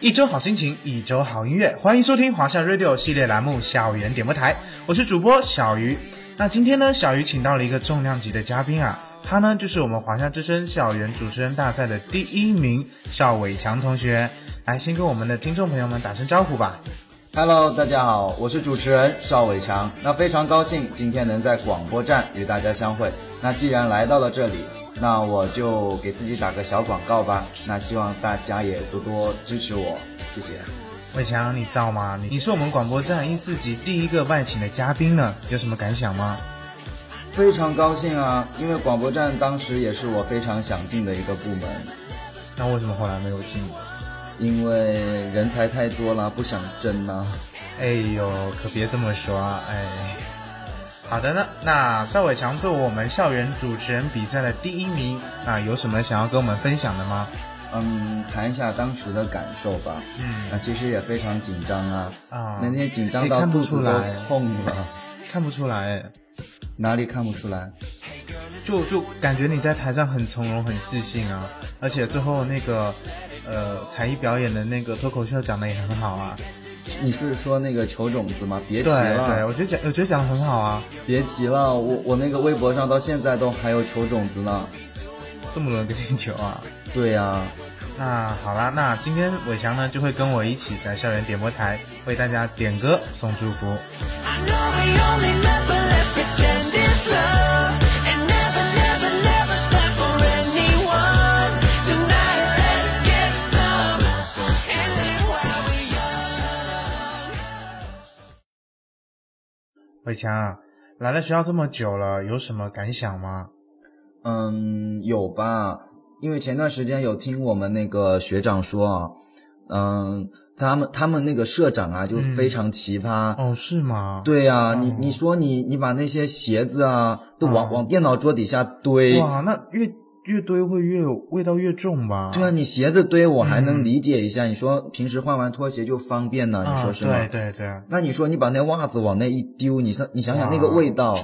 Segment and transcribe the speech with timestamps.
[0.00, 4.54] 一周好心情，一周好音乐，欢迎收听华夏 Radio 系列栏目《校园点播台》，
[4.86, 5.96] 我是主播小鱼。
[6.36, 14.28] 那今天呢，小鱼请到了一个重量级的嘉宾啊，他呢就是我们华夏之声校园主持人大赛的第一名邵伟强同学。
[14.64, 16.80] 来，先跟我们的听众朋友们打声招呼吧。
[17.32, 19.92] Hello，大家好，我是主持人邵伟强。
[20.02, 23.12] 那非常高兴今天能在广播站与大家相会。
[23.40, 24.81] 那既然来到了这里。
[24.94, 27.44] 那我就给自己打个小广告吧。
[27.66, 29.98] 那希望大家也多多支持我，
[30.34, 30.60] 谢谢。
[31.16, 32.18] 伟强，你造吗？
[32.30, 36.38] 你是我们广播站一四级第一个外请的嘉宾呢，有什么感想吗？
[37.32, 41.62] 非常高兴啊，因为广播站当时也是我非常想进的一个部门。
[42.56, 43.62] 那为什么后来没有进？
[44.38, 44.94] 因为
[45.32, 47.26] 人才太多了，不想争呢。
[47.80, 48.30] 哎呦，
[48.62, 50.16] 可别这么说，哎。
[51.12, 57.28] 好的呢，那邵伟强作为我们校园主持人比赛的第一名，那有什么想要跟我们分享的吗？
[57.74, 59.96] 嗯，谈一下当时的感受吧。
[60.18, 62.12] 嗯，那其实也非常紧张啊。
[62.30, 63.92] 啊，那天紧张到肚子都
[64.26, 64.88] 痛了。
[65.30, 66.02] 看不出来，
[66.78, 67.70] 哪里看不出来？
[68.64, 71.46] 就就感觉你在台上很从容、很自信啊，
[71.78, 72.94] 而且最后那个
[73.46, 76.34] 呃才艺表演的那个脱口秀讲的也很好啊。
[77.02, 78.60] 你是说那个球种子吗？
[78.68, 80.82] 别提了，对我觉得讲，我觉得讲的很好啊。
[81.06, 84.66] 别提了，我我那个微博上到现在都还有球种子呢。
[85.54, 86.60] 这么多人给你球啊？
[86.94, 87.42] 对呀。
[87.98, 93.76] 那好啦，那今天伟强呢就会跟我一起在校园点播台为大家点歌送祝福。
[110.04, 110.58] 伟强，
[110.98, 113.50] 来了学校这么久了，有什么感想吗？
[114.24, 115.78] 嗯，有吧，
[116.20, 119.10] 因为前段时间有听我们那个学长说啊，
[119.68, 123.36] 嗯，他们他们那个社长啊，就非常奇葩。
[123.38, 124.22] 哦，是吗？
[124.24, 129.20] 对呀，你你说你你把那些鞋子啊，都往往电脑桌底下堆。
[129.20, 129.92] 哇，那越。
[130.24, 132.30] 越堆会越味道越重吧？
[132.32, 134.44] 对啊，你鞋子堆我还能理解一下。
[134.46, 137.12] 你说平时换完拖鞋就方便呢，你说是吗？
[137.26, 137.82] 对对对。
[137.88, 141.14] 那你说你把那袜子往那一丢，你想你想想那个味道，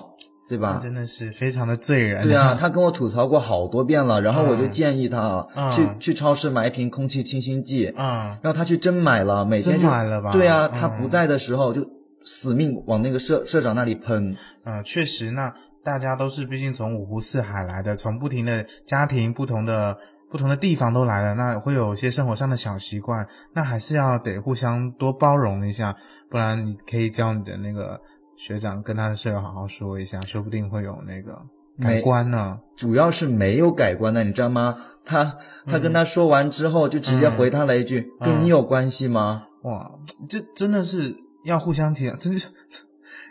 [0.49, 0.79] 对吧？
[0.83, 2.23] 真的是非常的醉人。
[2.27, 7.93] 对啊， 他跟我吐槽过好多遍了，然后我就建议他去去超市买一瓶空气清新剂。
[7.97, 8.39] 嗯。
[8.43, 10.33] 然后他去真买了，每天就买了吧？
[10.33, 11.87] 对啊，他不在的时候就
[12.25, 14.37] 死命往那个社社长那里喷。
[14.65, 15.55] 啊，确实那。
[15.89, 19.97] 大家都是毕竟从五湖四海来的，从不停的家庭、不同的
[20.31, 25.97] 不同的地方都来了，那会有一些生活上的小习惯，那还是要得互相多包容一下，
[26.29, 27.99] 不然你可以叫你的那个
[28.37, 31.41] 学长跟他的舍友好好说一下，说不定会有那个
[31.81, 32.61] 改观呢。
[32.77, 34.77] 主要是没有改观的，你知道吗？
[35.07, 39.91] 他他跟他说完之后，就直接回他了一句：“跟你有关系吗？”哇，
[40.29, 42.49] 这真的是要互相体谅，真是。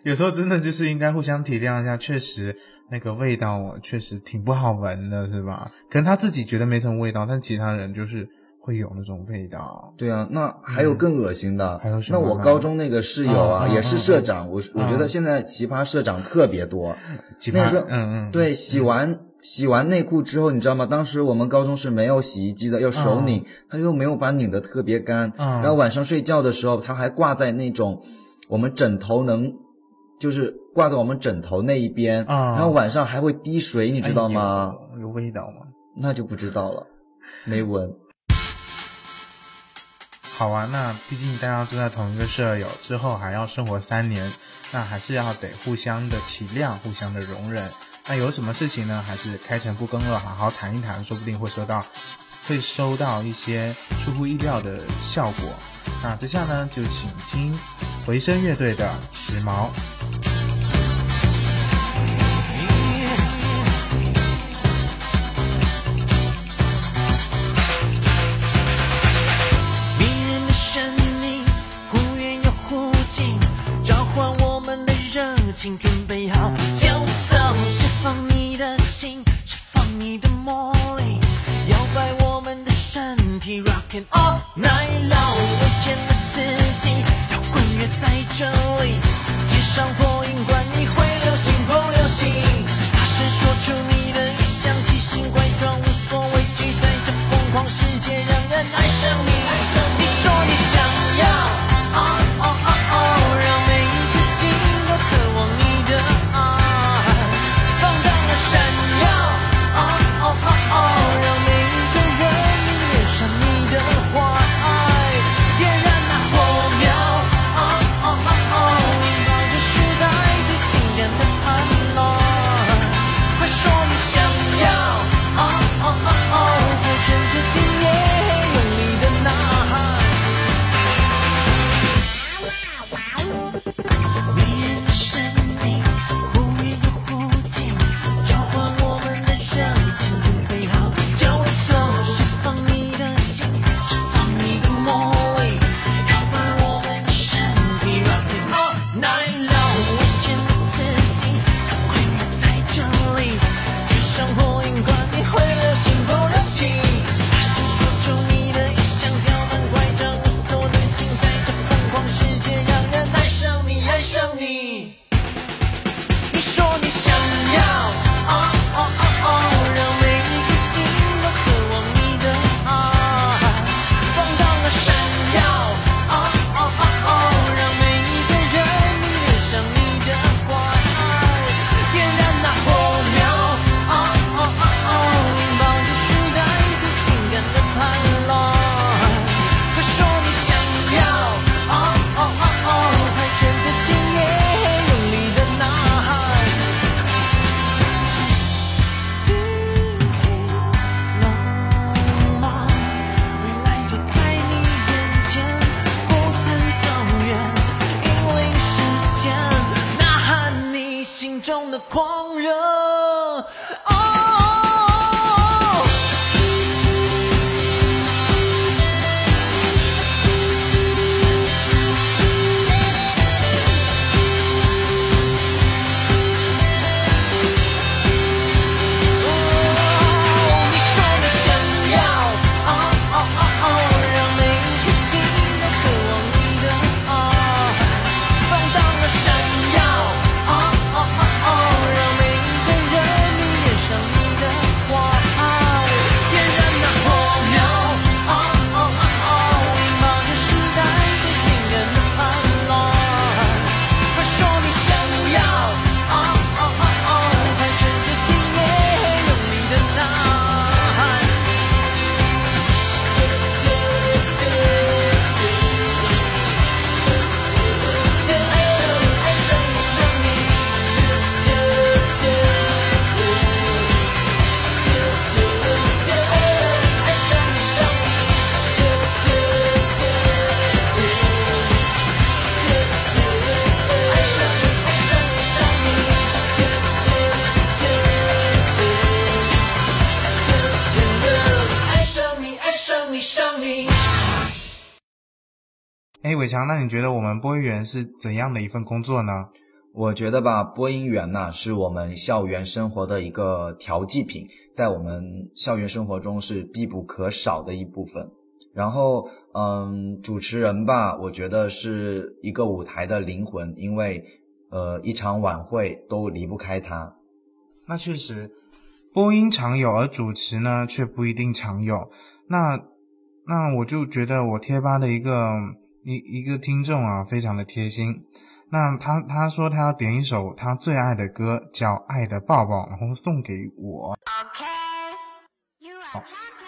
[0.04, 2.56] 有时候真的就是应该互相体谅一下，确实
[2.90, 5.72] 那个味道确实挺不好闻的，是吧？
[5.90, 9.94] 可能他自己觉得没什么味道，但其他人就是会有那种味道。
[9.98, 12.20] 对啊，那还有更恶心的，还有什么？
[12.20, 16.96] 那我高中那个室友啊，也是社长，我我觉得现在奇葩社长特别多。
[17.38, 20.86] 奇葩，嗯嗯，对，洗完洗完内裤之后，你知道吗？
[20.86, 28.02] 当时我们高中是没有洗衣机的，要手拧，他又没有把拧的特别干，然后晚上睡觉的时候，他还挂在那种
[28.48, 29.54] 我们枕头能。
[30.20, 34.74] 就是挂在我们枕头那一边，然后晚上还会滴水，你知道吗？
[35.00, 35.68] 有味道吗？
[35.96, 36.88] 那就不知道了，
[37.46, 37.94] 没闻。
[40.22, 44.32] 好啊，那毕竟大家住在同一个舍友，之后还要生活三年，
[44.72, 47.68] 那还是要得互相的体谅，互相的容忍。
[48.08, 49.04] 那有什么事情呢？
[49.06, 51.86] 还是开诚布公的好好谈一谈，说不定会收到，
[52.48, 55.54] 会收到一些出乎意料的效果。
[56.02, 57.58] 那接下来呢，就请听
[58.06, 59.70] 回声乐队的《时髦》。
[88.38, 88.46] 这
[88.84, 89.00] 里，
[89.48, 92.32] 街上破音管你会流行不流行？
[92.94, 99.67] 大声说出你的理想，奇形怪状无所畏惧，在这疯狂世界让人爱上你。
[296.48, 299.50] 伟强，那你觉得我们播音员是怎样的一份工作呢？
[299.94, 308.32] 我觉得吧，播音员呢是我们校园生活的一个调剂品，在我们校园生活中是必不可少的一部分。
[308.74, 314.24] 然后，嗯，主持人吧，我觉得是一个舞台的灵魂，因为，
[314.70, 317.14] 呃，一场晚会都离不开他。
[317.88, 318.52] 那确实，
[319.14, 322.10] 播音常有，而主持呢却不一定常有。
[322.48, 322.80] 那，
[323.46, 325.58] 那我就觉得我贴吧的一个
[326.08, 328.24] 一一个听众啊，非常的贴心。
[328.72, 334.18] 那他他说他要点一首他最爱的歌，叫《爱的抱抱》，然后送给我。
[336.10, 336.24] 好，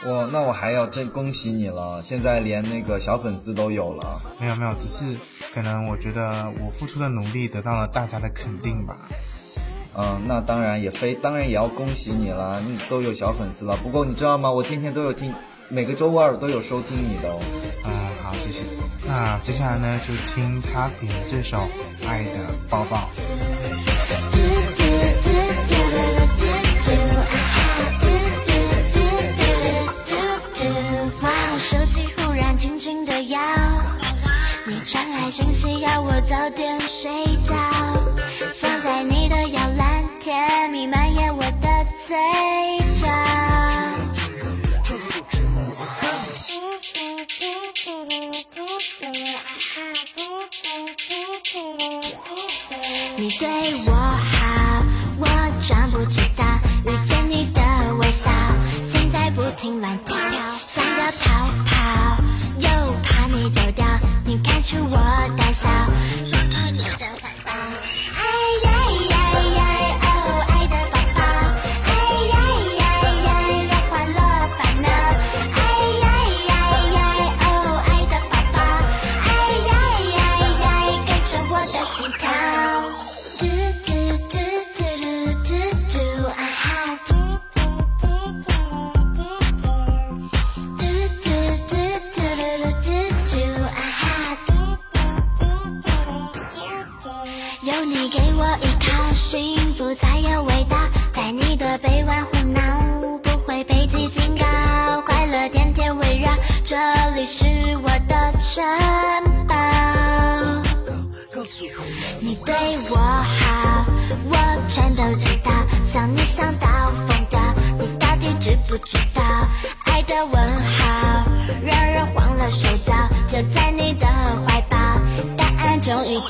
[0.05, 4.19] 我那我还要真恭喜你了，现在连那个小粉丝都有了。
[4.41, 5.17] 没有没有，只是
[5.53, 8.97] 可能我觉得我付出的努力得到了大家的肯定吧。
[9.95, 13.77] 嗯，那当然也非当然也要恭喜你了，你都有小粉丝了。
[13.77, 14.51] 不过你知道吗？
[14.51, 15.33] 我天天都有听，
[15.71, 17.39] 每个周二都有收听你的哦。
[17.85, 17.91] 嗯，
[18.23, 18.63] 好，谢谢。
[19.07, 21.57] 那接下来呢，就听他点这首
[22.07, 22.31] 《爱的
[22.67, 22.97] 抱抱》。
[31.61, 33.39] 手机忽然轻轻的摇，
[34.65, 37.11] 你传来讯息要我早点睡
[37.43, 37.53] 觉，
[38.53, 42.15] 想在你的摇篮，甜蜜蔓延我的嘴
[53.17, 53.47] 你对
[53.85, 54.85] 我好，
[55.19, 55.27] 我
[55.67, 56.45] 装不知道。
[56.85, 57.61] 遇见你的
[57.95, 58.29] 微笑，
[58.85, 60.17] 现在不停乱跳，
[60.67, 62.23] 想要逃跑，
[62.59, 62.69] 又
[63.03, 63.85] 怕你走掉。
[64.25, 64.97] 你看出我
[65.37, 65.67] 胆小，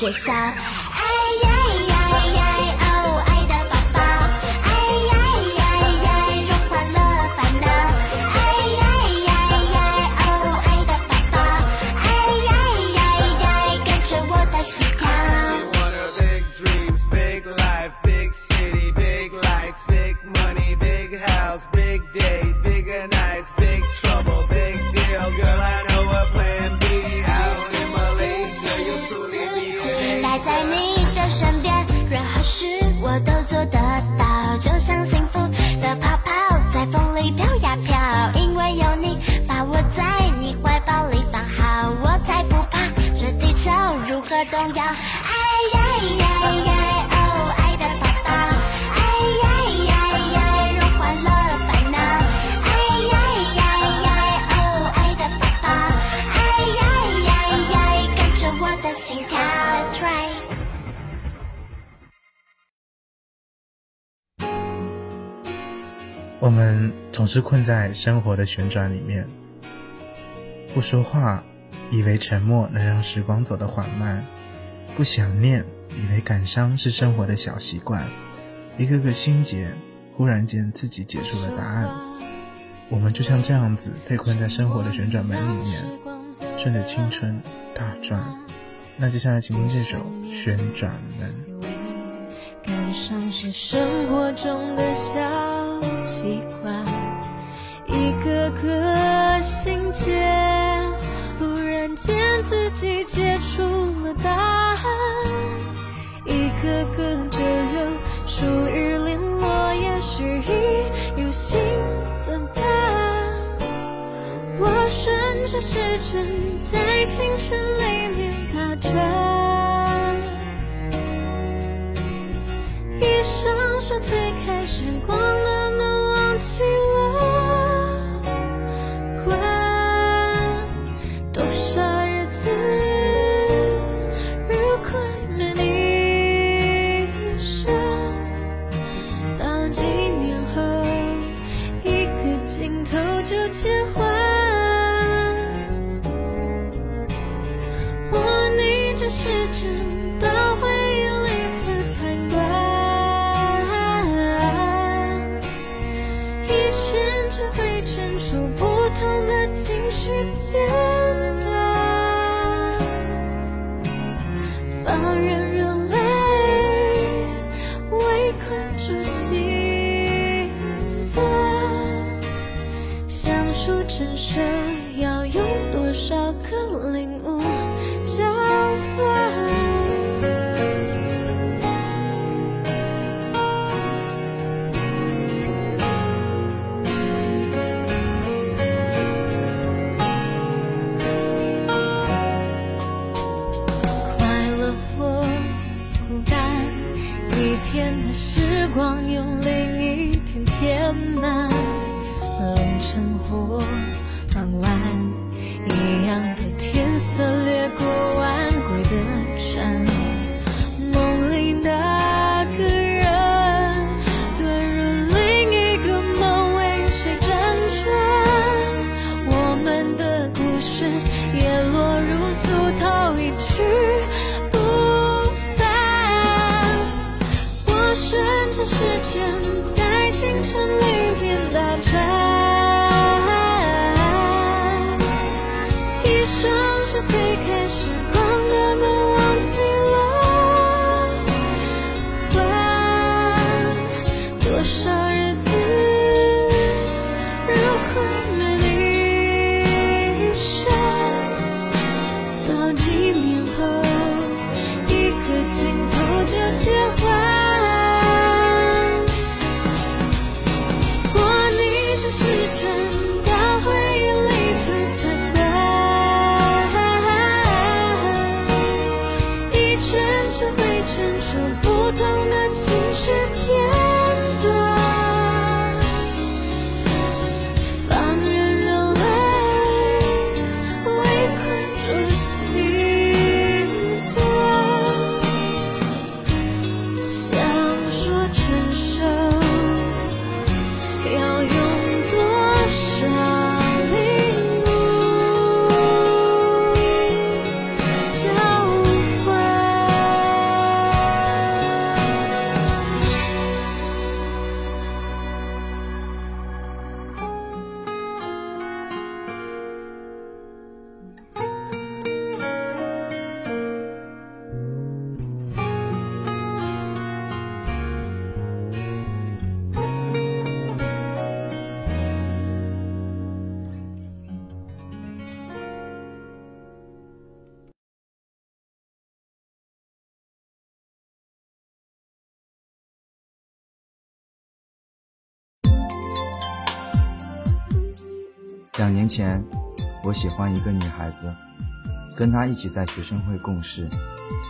[0.00, 0.54] 解散。
[44.46, 44.84] 动摇。
[44.84, 44.92] 哎
[45.74, 45.78] 呀
[46.18, 46.24] 呀
[46.66, 46.72] 呀，
[47.56, 48.28] 爱的抱抱。
[48.94, 48.98] 哎
[49.42, 49.44] 呀
[49.86, 49.92] 呀
[50.32, 50.36] 呀，
[50.78, 51.28] 让欢乐
[51.66, 51.96] 烦恼。
[52.64, 52.68] 哎
[53.10, 53.12] 呀
[53.56, 53.60] 呀
[54.04, 54.08] 呀，
[54.50, 54.54] 哦，
[54.94, 55.66] 爱的抱抱。
[56.32, 56.38] 哎
[56.78, 56.80] 呀
[57.26, 57.30] 呀
[57.72, 57.74] 呀，
[58.16, 59.38] 跟着我的心跳。
[66.42, 69.28] 我们总是困在生活的旋转里面，
[70.72, 71.42] 不说话，
[71.90, 74.22] 以为沉默能让时光走得缓慢；
[74.96, 75.64] 不想念，
[75.96, 78.06] 以为感伤是生活的小习惯。
[78.78, 79.70] 一个个心结，
[80.16, 81.88] 忽然间自己解出了答案。
[82.88, 85.84] 我们就像这样子被困在生活的旋转门里面，
[86.56, 87.40] 顺着青春
[87.74, 88.20] 打转。
[88.96, 89.98] 那接下来，请听这首
[90.32, 91.32] 《旋转门》。
[92.62, 95.20] 感伤是生活中的小
[96.02, 96.84] 习惯，
[97.86, 100.12] 一个个心结，
[102.02, 103.62] 然间自己解出
[104.02, 104.84] 了答案，
[106.24, 107.92] 一个个就有
[108.26, 111.60] 属于零落，也许已有新
[112.26, 112.64] 的伴。
[114.58, 115.14] 我顺
[115.46, 115.78] 着时
[116.10, 116.26] 针
[116.58, 120.16] 在青春里面打转。
[122.98, 126.64] 一双手推开时光的门，忘记
[338.78, 339.42] 两年前，
[340.04, 341.30] 我喜欢一个女孩子，
[342.16, 343.88] 跟她一起在学生会共事，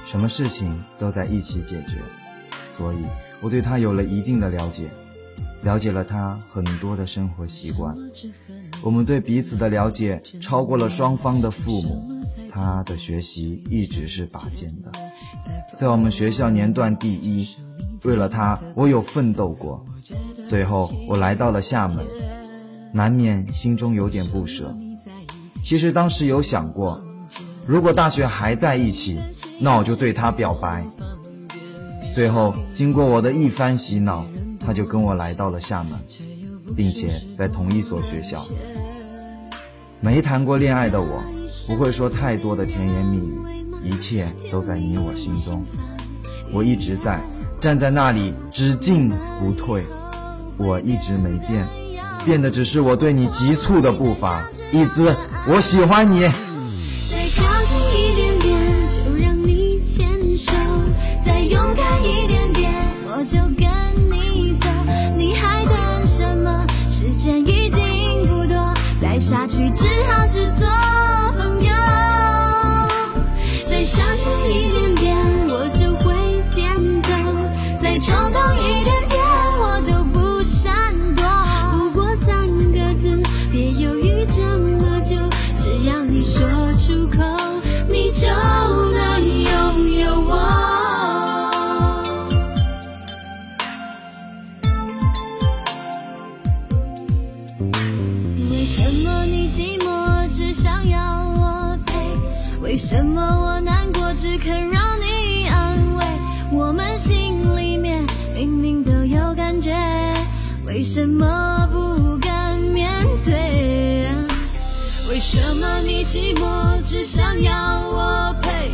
[0.07, 2.03] 什么事情都在一起解决，
[2.65, 2.99] 所以
[3.41, 4.91] 我对她有了一定的了解，
[5.63, 7.95] 了解了她很多的生活习惯。
[8.83, 12.09] 我们对彼此的了解超过了双方的父母。
[12.53, 14.93] 她的学习一直是拔尖的，
[15.77, 17.49] 在我们学校年段第一。
[18.05, 19.85] 为了她，我有奋斗过。
[20.47, 22.05] 最后，我来到了厦门。
[22.93, 24.75] 难免心中有点不舍。
[25.63, 27.01] 其实当时有想过，
[27.67, 29.21] 如果大学还在一起，
[29.61, 30.85] 那我就对他表白。
[32.15, 34.27] 最后经过我的一番洗脑，
[34.59, 35.99] 他就跟我来到了厦门，
[36.75, 38.45] 并且在同一所学校。
[40.01, 41.23] 没谈过恋爱的我，
[41.69, 43.39] 不会说太多的甜言蜜语，
[43.85, 45.63] 一切都在你我心中。
[46.53, 47.21] 我一直在
[47.61, 49.85] 站在那里，只进不退，
[50.57, 51.65] 我一直没变。
[52.25, 55.17] 变的只是我对你急促的步伐，一姿，
[55.49, 56.21] 我喜欢你。
[56.21, 60.53] 再靠近一点点，就让你牵手；
[61.25, 62.71] 再勇敢一点点，
[63.07, 63.69] 我就跟
[64.11, 64.69] 你走。
[65.17, 66.67] 你还等什么？
[66.91, 69.71] 时间已经不多，再下去
[116.05, 117.53] 寂寞只想要
[117.89, 118.71] 我陪？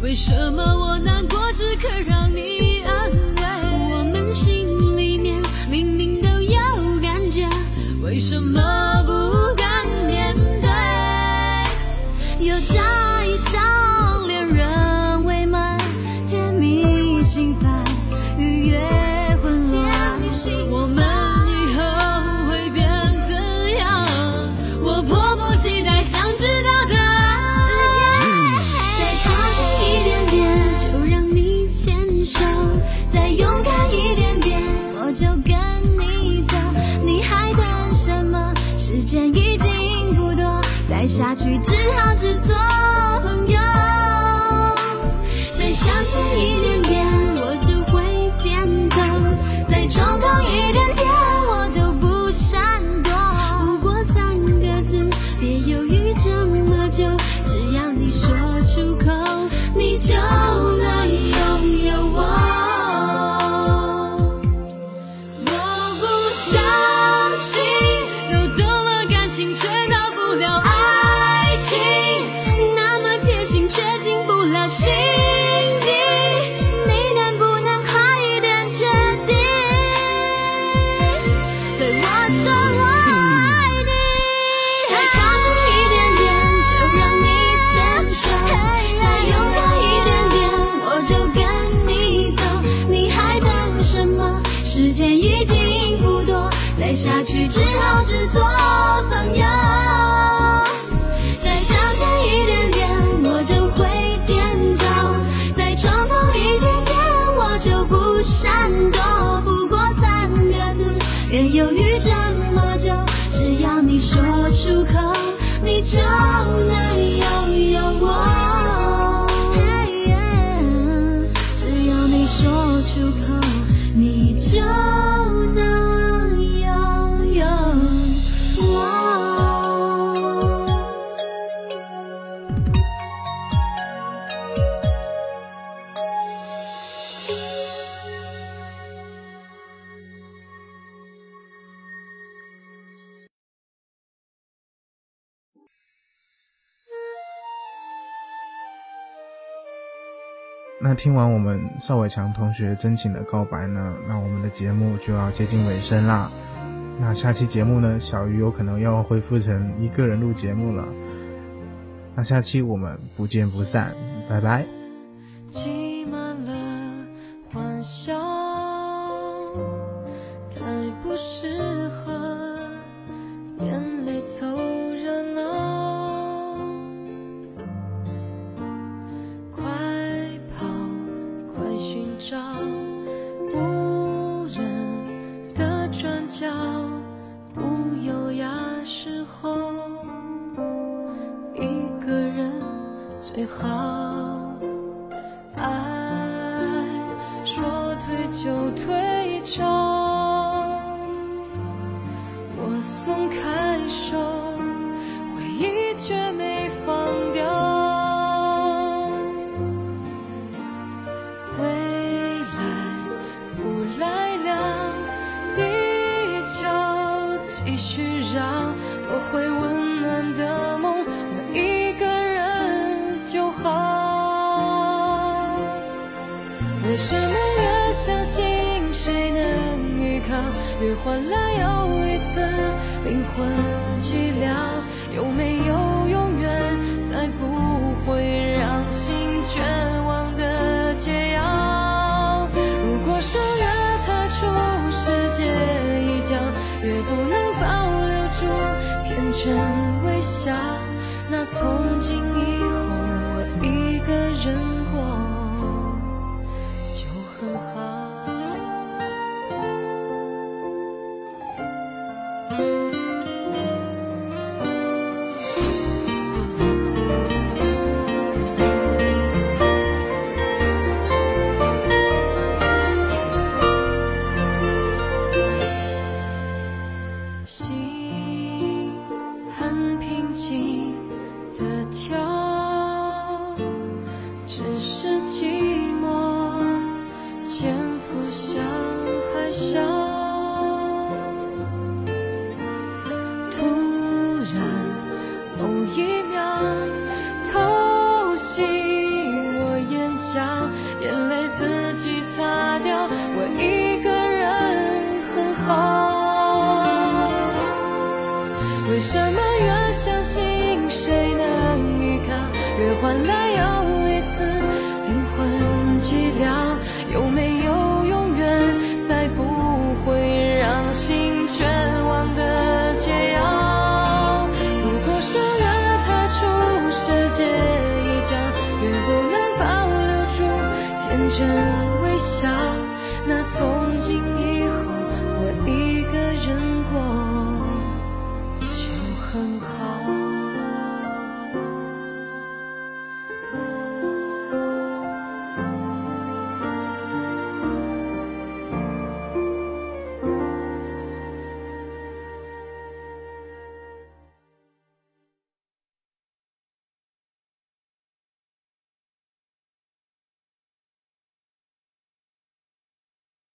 [0.00, 3.94] 为什么我难过只肯让你安慰？
[3.94, 4.66] 我们心
[4.96, 6.58] 里面明明都有
[7.02, 7.46] 感觉，
[8.02, 8.60] 为什么
[41.00, 42.54] 爱，下去只好只做
[43.22, 43.58] 朋友。
[45.58, 49.00] 再向前一点点，我就会点头；
[49.66, 50.29] 再冲动
[150.90, 156.28] 那听完我们邵伟强同学真情的告白呢，那我们的节目就要接近尾声啦。
[156.98, 160.84] 那下期节目呢，小鱼有可能要恢复成一个人录节目了。
[162.16, 163.94] 那下期我们不见不散，
[164.28, 164.79] 拜拜。
[186.40, 186.48] 笑，
[187.52, 187.60] 不
[188.02, 188.50] 优雅
[188.82, 189.58] 时候，
[191.54, 192.50] 一个人
[193.20, 193.99] 最好。
[226.90, 228.42] 为什么越相信
[228.92, 230.34] 谁能依靠，
[230.84, 232.40] 越换来又一次
[233.04, 233.46] 灵魂
[234.00, 234.50] 寂寥？
[235.14, 236.50] 有没有永远
[237.00, 239.62] 才不会让心绝
[240.04, 242.48] 望的解药？
[242.82, 243.64] 如果说越
[244.04, 244.44] 踏出
[244.90, 245.44] 世界
[246.02, 246.34] 一角，
[246.82, 247.68] 越不能保
[248.08, 248.40] 留住
[249.04, 249.56] 天真
[250.04, 250.50] 微笑，
[251.30, 252.49] 那从今以